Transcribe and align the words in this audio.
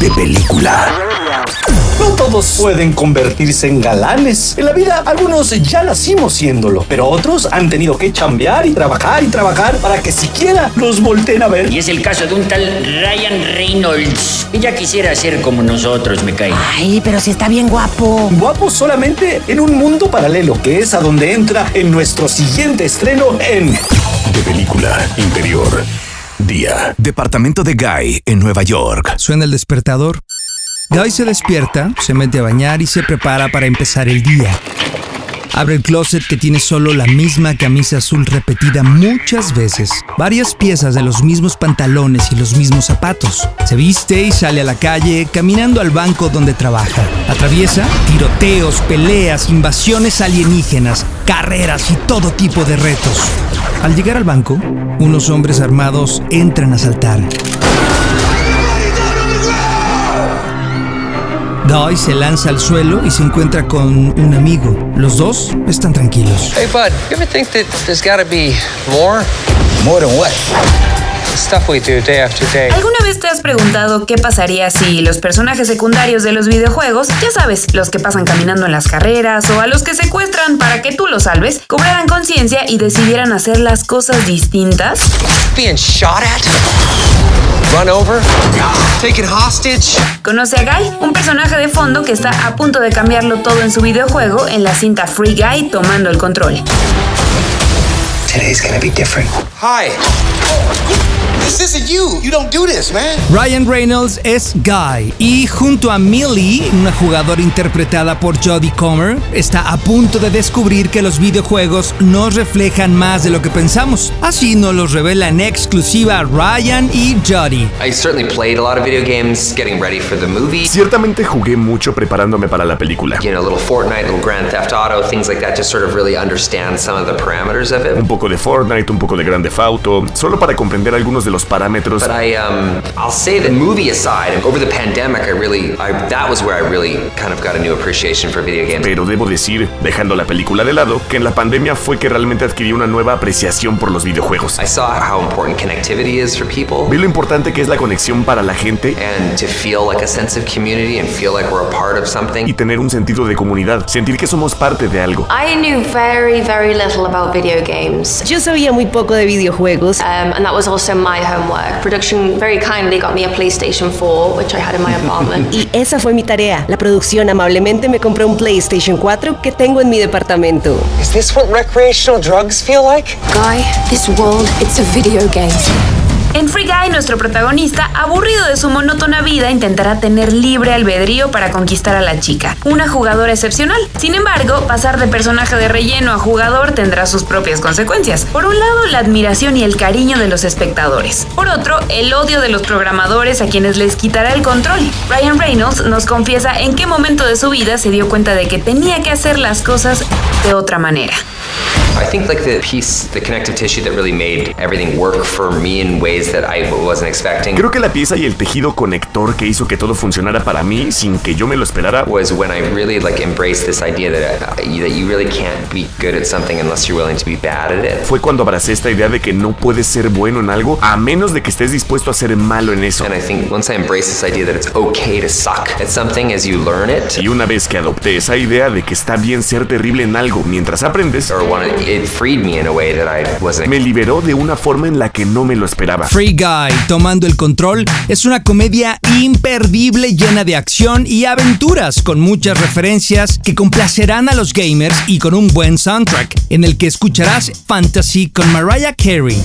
de 0.00 0.10
película. 0.10 0.86
No 1.98 2.10
todos 2.10 2.56
pueden 2.58 2.92
convertirse 2.92 3.66
en 3.66 3.80
galanes. 3.80 4.56
En 4.56 4.66
la 4.66 4.72
vida, 4.72 5.02
algunos 5.04 5.50
ya 5.50 5.82
nacimos 5.82 6.34
siéndolo, 6.34 6.84
pero 6.88 7.08
otros 7.08 7.48
han 7.50 7.68
tenido 7.68 7.98
que 7.98 8.12
chambear 8.12 8.66
y 8.66 8.72
trabajar 8.72 9.24
y 9.24 9.26
trabajar 9.26 9.76
para 9.78 10.00
que 10.00 10.12
siquiera 10.12 10.70
los 10.76 11.00
volteen 11.00 11.42
a 11.42 11.48
ver. 11.48 11.72
Y 11.72 11.78
es 11.78 11.88
el 11.88 12.00
caso 12.02 12.26
de 12.26 12.34
un 12.34 12.46
tal 12.46 12.64
Ryan 12.84 13.42
Reynolds. 13.54 14.46
Ella 14.52 14.74
quisiera 14.74 15.14
ser 15.16 15.40
como 15.40 15.62
nosotros, 15.62 16.22
me 16.22 16.34
cae. 16.34 16.52
Ay, 16.76 17.00
pero 17.02 17.18
si 17.18 17.32
está 17.32 17.48
bien 17.48 17.68
guapo. 17.68 18.30
Guapo 18.32 18.70
solamente 18.70 19.42
en 19.48 19.58
un 19.58 19.76
mundo 19.76 20.10
paralelo, 20.10 20.60
que 20.62 20.78
es 20.78 20.94
a 20.94 21.00
donde 21.00 21.32
entra 21.32 21.66
en 21.74 21.90
nuestro 21.90 22.28
siguiente 22.28 22.84
estreno 22.84 23.38
en 23.40 23.72
De 23.72 24.42
película 24.44 25.06
interior. 25.16 25.82
Día. 26.38 26.94
Departamento 26.98 27.64
de 27.64 27.74
Guy 27.74 28.22
en 28.24 28.38
Nueva 28.38 28.62
York. 28.62 29.14
Suena 29.16 29.44
el 29.44 29.50
despertador. 29.50 30.20
Guy 30.90 31.10
se 31.10 31.24
despierta, 31.24 31.92
se 32.00 32.14
mete 32.14 32.38
a 32.38 32.42
bañar 32.42 32.80
y 32.80 32.86
se 32.86 33.02
prepara 33.02 33.48
para 33.48 33.66
empezar 33.66 34.08
el 34.08 34.22
día. 34.22 34.56
Abre 35.58 35.74
el 35.74 35.82
closet 35.82 36.24
que 36.24 36.36
tiene 36.36 36.60
solo 36.60 36.94
la 36.94 37.04
misma 37.06 37.56
camisa 37.56 37.96
azul 37.96 38.24
repetida 38.26 38.84
muchas 38.84 39.52
veces, 39.56 39.90
varias 40.16 40.54
piezas 40.54 40.94
de 40.94 41.02
los 41.02 41.24
mismos 41.24 41.56
pantalones 41.56 42.30
y 42.30 42.36
los 42.36 42.56
mismos 42.56 42.84
zapatos. 42.84 43.48
Se 43.66 43.74
viste 43.74 44.22
y 44.22 44.30
sale 44.30 44.60
a 44.60 44.64
la 44.64 44.76
calle 44.76 45.26
caminando 45.32 45.80
al 45.80 45.90
banco 45.90 46.28
donde 46.28 46.54
trabaja. 46.54 47.02
Atraviesa 47.28 47.84
tiroteos, 48.06 48.80
peleas, 48.82 49.48
invasiones 49.48 50.20
alienígenas, 50.20 51.04
carreras 51.26 51.90
y 51.90 51.94
todo 52.06 52.30
tipo 52.30 52.64
de 52.64 52.76
retos. 52.76 53.18
Al 53.82 53.96
llegar 53.96 54.16
al 54.16 54.22
banco, 54.22 54.60
unos 55.00 55.28
hombres 55.28 55.60
armados 55.60 56.22
entran 56.30 56.72
a 56.72 56.76
asaltar. 56.76 57.18
Guy 61.68 61.98
se 61.98 62.14
lanza 62.14 62.48
al 62.48 62.58
suelo 62.58 63.04
y 63.04 63.10
se 63.10 63.22
encuentra 63.22 63.68
con 63.68 64.18
un 64.18 64.34
amigo. 64.34 64.74
Los 64.96 65.18
dos 65.18 65.50
están 65.66 65.92
tranquilos. 65.92 66.54
Hey, 66.56 66.66
bud, 66.72 66.90
you 67.10 67.16
ever 67.16 67.26
think 67.26 67.48
that 67.48 67.66
there's 67.84 68.00
gotta 68.02 68.24
be 68.24 68.54
more? 68.90 69.22
More 69.84 70.00
than 70.00 70.16
what? 70.16 70.32
The 71.38 71.44
stuff 71.44 71.68
we 71.68 71.78
do 71.78 72.00
day 72.00 72.20
after 72.20 72.44
day. 72.52 72.68
¿Alguna 72.72 72.98
vez 73.04 73.20
te 73.20 73.28
has 73.28 73.40
preguntado 73.40 74.06
qué 74.06 74.16
pasaría 74.16 74.70
si 74.70 75.02
los 75.02 75.18
personajes 75.18 75.68
secundarios 75.68 76.24
de 76.24 76.32
los 76.32 76.48
videojuegos, 76.48 77.06
ya 77.22 77.30
sabes, 77.30 77.74
los 77.74 77.90
que 77.90 78.00
pasan 78.00 78.24
caminando 78.24 78.66
en 78.66 78.72
las 78.72 78.88
carreras 78.88 79.48
o 79.50 79.60
a 79.60 79.68
los 79.68 79.84
que 79.84 79.94
secuestran 79.94 80.58
para 80.58 80.82
que 80.82 80.90
tú 80.90 81.06
los 81.06 81.22
salves, 81.22 81.60
cobraran 81.68 82.08
conciencia 82.08 82.68
y 82.68 82.76
decidieran 82.78 83.30
hacer 83.32 83.60
las 83.60 83.84
cosas 83.84 84.26
distintas? 84.26 84.98
Being 85.54 85.76
shot 85.76 86.22
at? 86.22 86.42
Run 87.72 87.88
over? 87.88 88.20
Taken 89.00 89.26
hostage? 89.28 89.96
Conoce 90.24 90.56
a 90.56 90.64
Guy, 90.64 90.90
un 90.98 91.12
personaje 91.12 91.56
de 91.56 91.68
fondo 91.68 92.02
que 92.02 92.10
está 92.10 92.30
a 92.48 92.56
punto 92.56 92.80
de 92.80 92.90
cambiarlo 92.90 93.42
todo 93.42 93.62
en 93.62 93.70
su 93.70 93.80
videojuego 93.80 94.48
en 94.48 94.64
la 94.64 94.74
cinta 94.74 95.06
Free 95.06 95.36
Guy 95.36 95.70
tomando 95.70 96.10
el 96.10 96.18
control. 96.18 96.60
Today's 98.26 98.60
gonna 98.60 98.80
be 98.80 98.90
different. 98.90 99.30
Hi. 99.62 99.92
You. 101.88 102.20
You 102.22 102.30
don't 102.30 102.52
do 102.52 102.66
this, 102.66 102.92
man. 102.92 103.18
Ryan 103.30 103.66
Reynolds 103.66 104.20
es 104.22 104.54
Guy 104.56 105.14
y 105.18 105.46
junto 105.46 105.90
a 105.90 105.98
Millie, 105.98 106.68
una 106.72 106.92
jugadora 106.92 107.40
interpretada 107.40 108.20
por 108.20 108.36
Jodie 108.44 108.72
Comer, 108.76 109.16
está 109.32 109.72
a 109.72 109.78
punto 109.78 110.18
de 110.18 110.28
descubrir 110.28 110.90
que 110.90 111.00
los 111.00 111.18
videojuegos 111.18 111.94
nos 112.00 112.34
reflejan 112.34 112.94
más 112.94 113.24
de 113.24 113.30
lo 113.30 113.40
que 113.40 113.48
pensamos. 113.48 114.12
Así 114.20 114.54
nos 114.54 114.74
los 114.74 114.92
revela 114.92 115.28
en 115.28 115.40
exclusiva 115.40 116.24
Ryan 116.24 116.90
y 116.92 117.16
Jodie. 117.26 117.70
I 117.82 117.90
certainly 117.90 118.28
played 118.28 118.58
a 118.58 118.62
lot 118.62 118.76
of 118.76 118.84
video 118.84 119.02
games 119.02 119.54
getting 119.56 119.80
ready 119.80 119.98
for 119.98 120.18
the 120.18 120.26
movie. 120.26 120.66
Ciertamente 120.66 121.24
jugué 121.24 121.56
mucho 121.56 121.94
preparándome 121.94 122.48
para 122.48 122.66
la 122.66 122.76
película. 122.76 123.18
You 123.22 123.30
know, 123.30 123.42
little 123.42 123.58
Fortnite, 123.58 124.02
little 124.02 124.20
Grand 124.20 124.50
Theft 124.50 124.74
Auto, 124.74 125.08
things 125.08 125.26
like 125.26 125.40
that, 125.40 125.56
just 125.56 125.70
sort 125.70 125.84
of 125.84 125.94
really 125.94 126.18
understand 126.18 126.78
some 126.78 127.00
of 127.00 127.06
the 127.06 127.14
parameters 127.14 127.72
of 127.72 127.86
it. 127.86 127.96
Un 127.96 128.06
poco 128.06 128.28
de 128.28 128.36
Fortnite, 128.36 128.92
un 128.92 128.98
poco 128.98 129.16
de 129.16 129.24
Grand 129.24 129.42
Theft 129.42 129.58
Auto, 129.58 130.04
solo 130.12 130.38
para 130.38 130.54
comprender 130.54 130.94
algunos 130.94 131.24
de 131.24 131.30
los 131.30 131.46
parámetros. 131.46 131.77
But 131.84 132.10
I, 132.10 132.34
um, 132.36 132.82
I'll 132.96 133.10
say 133.10 133.38
that 133.40 133.52
movie 133.52 133.90
aside, 133.90 134.34
and 134.34 134.44
over 134.44 134.58
the 134.58 134.66
pandemic, 134.70 135.22
I 135.22 135.30
really, 135.30 135.72
I, 135.78 135.92
that 136.08 136.28
was 136.28 136.42
where 136.42 136.54
I 136.54 136.68
really 136.68 136.96
kind 137.16 137.32
of 137.32 137.42
got 137.42 137.56
a 137.56 137.58
new 137.58 137.72
appreciation 137.72 138.30
for 138.30 138.42
video 138.42 138.66
games. 138.66 138.84
Pero 138.84 139.04
debo 139.04 139.26
decir, 139.26 139.68
dejando 139.82 140.14
la 140.14 140.24
película 140.24 140.64
de 140.64 140.72
lado, 140.72 141.00
que 141.08 141.16
en 141.16 141.24
la 141.24 141.32
pandemia 141.32 141.74
fue 141.74 141.98
que 141.98 142.08
realmente 142.08 142.44
adquirí 142.44 142.72
una 142.72 142.86
nueva 142.86 143.12
apreciación 143.14 143.78
por 143.78 143.90
los 143.90 144.04
videojuegos. 144.04 144.58
I 144.58 144.66
saw 144.66 144.88
how 145.00 145.20
important 145.22 145.58
connectivity 145.58 146.20
is 146.20 146.36
for 146.36 146.46
people. 146.46 146.88
Vi 146.90 146.98
lo 146.98 147.04
importante 147.04 147.52
que 147.52 147.62
es 147.62 147.68
la 147.68 147.76
conexión 147.76 148.24
para 148.24 148.42
la 148.42 148.54
gente 148.54 148.96
and 148.98 149.38
to 149.38 149.46
feel 149.46 149.80
like 149.86 150.02
a 150.02 150.08
sense 150.08 150.38
of 150.38 150.44
community 150.46 150.98
and 150.98 151.08
feel 151.08 151.32
like 151.32 151.50
we're 151.50 151.66
a 151.66 151.70
part 151.70 151.98
of 151.98 152.06
something. 152.06 152.46
y 152.46 152.52
tener 152.54 152.78
un 152.78 152.90
sentido 152.90 153.26
de 153.26 153.34
comunidad, 153.34 153.86
sentir 153.86 154.16
que 154.16 154.26
somos 154.26 154.54
parte 154.54 154.88
de 154.88 155.00
algo. 155.00 155.26
I 155.30 155.54
knew 155.54 155.82
very, 155.92 156.40
very 156.40 156.74
little 156.74 157.06
about 157.06 157.32
video 157.32 157.62
games. 157.64 158.22
Yo 158.24 158.40
sabía 158.40 158.72
muy 158.72 158.86
poco 158.86 159.14
de 159.14 159.26
videojuegos. 159.26 160.00
Um, 160.00 160.32
and 160.34 160.44
that 160.44 160.54
was 160.54 160.66
also 160.66 160.94
my 160.94 161.20
homework. 161.20 161.67
Production 161.82 162.38
very 162.38 162.58
kindly 162.58 162.98
got 162.98 163.14
me 163.14 163.24
a 163.24 163.28
PlayStation 163.28 163.90
4, 163.90 164.36
which 164.36 164.54
I 164.54 164.58
had 164.58 164.74
in 164.74 164.82
my 164.82 164.94
apartment. 164.94 165.52
Y 165.58 165.68
esa 165.72 165.98
fue 165.98 166.12
mi 166.12 166.22
tarea. 166.22 166.64
La 166.68 166.76
producción 166.76 167.28
amablemente 167.30 167.88
me 167.88 167.98
compró 167.98 168.26
un 168.26 168.36
PlayStation 168.36 168.96
4 168.96 169.40
que 169.42 169.52
tengo 169.52 169.80
en 169.80 169.88
mi 169.88 169.98
departamento. 169.98 170.78
Is 171.00 171.12
this 171.12 171.34
what 171.34 171.50
recreational 171.50 172.20
drugs 172.20 172.62
feel 172.62 172.82
like? 172.84 173.16
Guy, 173.34 173.62
this 173.90 174.08
world, 174.08 174.48
it's 174.60 174.78
a 174.78 174.84
video 174.92 175.26
game. 175.28 175.97
En 176.38 176.48
Free 176.48 176.66
Guy, 176.66 176.90
nuestro 176.90 177.18
protagonista, 177.18 177.90
aburrido 177.94 178.46
de 178.46 178.56
su 178.56 178.70
monótona 178.70 179.22
vida, 179.22 179.50
intentará 179.50 179.98
tener 179.98 180.32
libre 180.32 180.72
albedrío 180.72 181.32
para 181.32 181.50
conquistar 181.50 181.96
a 181.96 182.00
la 182.00 182.20
chica, 182.20 182.56
una 182.64 182.86
jugadora 182.86 183.32
excepcional. 183.32 183.80
Sin 183.98 184.14
embargo, 184.14 184.64
pasar 184.68 185.00
de 185.00 185.08
personaje 185.08 185.56
de 185.56 185.66
relleno 185.66 186.12
a 186.12 186.18
jugador 186.18 186.70
tendrá 186.70 187.06
sus 187.06 187.24
propias 187.24 187.60
consecuencias. 187.60 188.24
Por 188.26 188.44
un 188.44 188.56
lado, 188.56 188.86
la 188.86 189.00
admiración 189.00 189.56
y 189.56 189.64
el 189.64 189.76
cariño 189.76 190.16
de 190.16 190.28
los 190.28 190.44
espectadores. 190.44 191.26
Por 191.34 191.48
otro, 191.48 191.80
el 191.88 192.14
odio 192.14 192.40
de 192.40 192.50
los 192.50 192.62
programadores 192.62 193.42
a 193.42 193.48
quienes 193.48 193.76
les 193.76 193.96
quitará 193.96 194.32
el 194.32 194.42
control. 194.42 194.78
Ryan 195.08 195.40
Reynolds 195.40 195.86
nos 195.86 196.06
confiesa 196.06 196.56
en 196.56 196.76
qué 196.76 196.86
momento 196.86 197.26
de 197.26 197.34
su 197.34 197.50
vida 197.50 197.78
se 197.78 197.90
dio 197.90 198.08
cuenta 198.08 198.36
de 198.36 198.46
que 198.46 198.58
tenía 198.58 199.02
que 199.02 199.10
hacer 199.10 199.40
las 199.40 199.62
cosas 199.62 200.04
de 200.44 200.54
otra 200.54 200.78
manera. 200.78 201.14
I 201.98 202.06
think 202.06 202.28
like 202.28 202.42
the 202.44 202.60
piece, 202.60 203.08
the 203.12 203.20
connective 203.20 203.56
tissue 203.56 203.82
that 203.82 203.90
really 203.90 204.12
made 204.12 204.54
everything 204.58 204.96
work 204.98 205.24
for 205.24 205.50
me 205.50 205.80
in 205.80 206.00
ways 206.00 206.30
that 206.32 206.44
I 206.44 206.70
wasn't 206.84 207.08
expecting. 207.08 207.56
Creo 207.56 207.70
que 207.70 207.80
la 207.80 207.92
pieza 207.92 208.16
y 208.16 208.24
el 208.24 208.36
tejido 208.36 208.74
conector 208.74 209.34
que 209.34 209.46
hizo 209.46 209.66
que 209.66 209.76
todo 209.76 209.94
funcionara 209.94 210.44
para 210.44 210.62
mí 210.62 210.92
sin 210.92 211.18
que 211.18 211.34
yo 211.34 211.46
me 211.48 211.56
lo 211.56 211.64
esperara 211.64 212.04
was 212.06 212.32
when 212.32 212.50
I 212.50 212.60
really 212.72 213.00
like 213.00 213.20
embraced 213.22 213.66
this 213.66 213.82
idea 213.82 214.10
that, 214.12 214.42
uh, 214.42 214.54
that 214.54 214.64
you 214.64 215.08
really 215.08 215.26
can't 215.28 215.72
be 215.72 215.88
good 215.98 216.14
at 216.14 216.24
something 216.24 216.60
unless 216.60 216.86
you're 216.86 216.96
willing 216.96 217.16
to 217.16 217.24
be 217.24 217.36
bad 217.36 217.72
at 217.72 217.84
it. 217.84 218.04
fue 218.04 218.20
cuando 218.20 218.44
abracé 218.44 218.72
esta 218.72 218.90
idea 218.90 219.08
de 219.08 219.20
que 219.20 219.32
no 219.32 219.52
puedes 219.52 219.86
ser 219.86 220.08
bueno 220.08 220.40
en 220.40 220.50
algo 220.50 220.78
a 220.80 220.96
menos 220.96 221.32
de 221.34 221.42
que 221.42 221.50
estés 221.50 221.72
dispuesto 221.72 222.10
a 222.10 222.14
ser 222.14 222.36
malo 222.36 222.72
en 222.72 222.84
eso. 222.84 223.04
And 223.04 223.14
I 223.14 223.20
think 223.20 223.50
once 223.50 223.72
I 223.72 223.76
embraced 223.76 224.08
this 224.08 224.22
idea 224.22 224.46
that 224.46 224.54
it's 224.54 224.74
okay 224.74 225.20
to 225.20 225.28
suck 225.28 225.68
at 225.80 225.88
something 225.88 226.32
as 226.32 226.46
you 226.46 226.58
learn 226.58 226.90
it, 226.90 227.18
Y 227.20 227.26
una 227.26 227.44
vez 227.44 227.66
que 227.66 227.76
adopté 227.76 228.16
esa 228.16 228.36
idea 228.36 228.70
de 228.70 228.82
que 228.82 228.94
está 228.94 229.16
bien 229.16 229.42
ser 229.42 229.66
terrible 229.66 230.04
en 230.04 230.14
algo 230.14 230.44
mientras 230.44 230.82
aprendes, 230.82 231.30
or 231.30 231.42
it 231.88 232.06
freed 232.06 232.38
me 232.38 232.58
in 232.58 232.66
a 232.66 232.72
way 232.72 232.94
that 232.94 233.08
I 233.08 233.24
wasn't. 233.42 233.68
me 233.68 233.80
liberó 233.80 234.20
de 234.20 234.34
una 234.34 234.56
forma 234.56 234.88
en 234.88 234.98
la 234.98 235.10
que 235.10 235.24
no 235.24 235.44
me 235.44 235.56
lo 235.56 235.64
esperaba. 235.64 236.06
Free 236.06 236.32
Guy, 236.32 236.74
tomando 236.86 237.26
el 237.26 237.36
control, 237.36 237.84
es 238.08 238.24
una 238.24 238.42
comedia 238.42 238.98
imperdible 239.18 240.14
llena 240.14 240.44
de 240.44 240.56
acción 240.56 241.04
y 241.06 241.24
aventuras 241.24 242.02
con 242.02 242.20
muchas 242.20 242.60
referencias 242.60 243.38
que 243.42 243.54
complacerán 243.54 244.28
a 244.28 244.34
los 244.34 244.52
gamers 244.52 244.96
y 245.06 245.18
con 245.18 245.34
un 245.34 245.48
buen 245.48 245.78
soundtrack 245.78 246.34
en 246.50 246.64
el 246.64 246.76
que 246.76 246.86
escucharás 246.86 247.52
Fantasy 247.66 248.30
con 248.30 248.50
Mariah 248.52 248.94
Carey. 248.94 249.36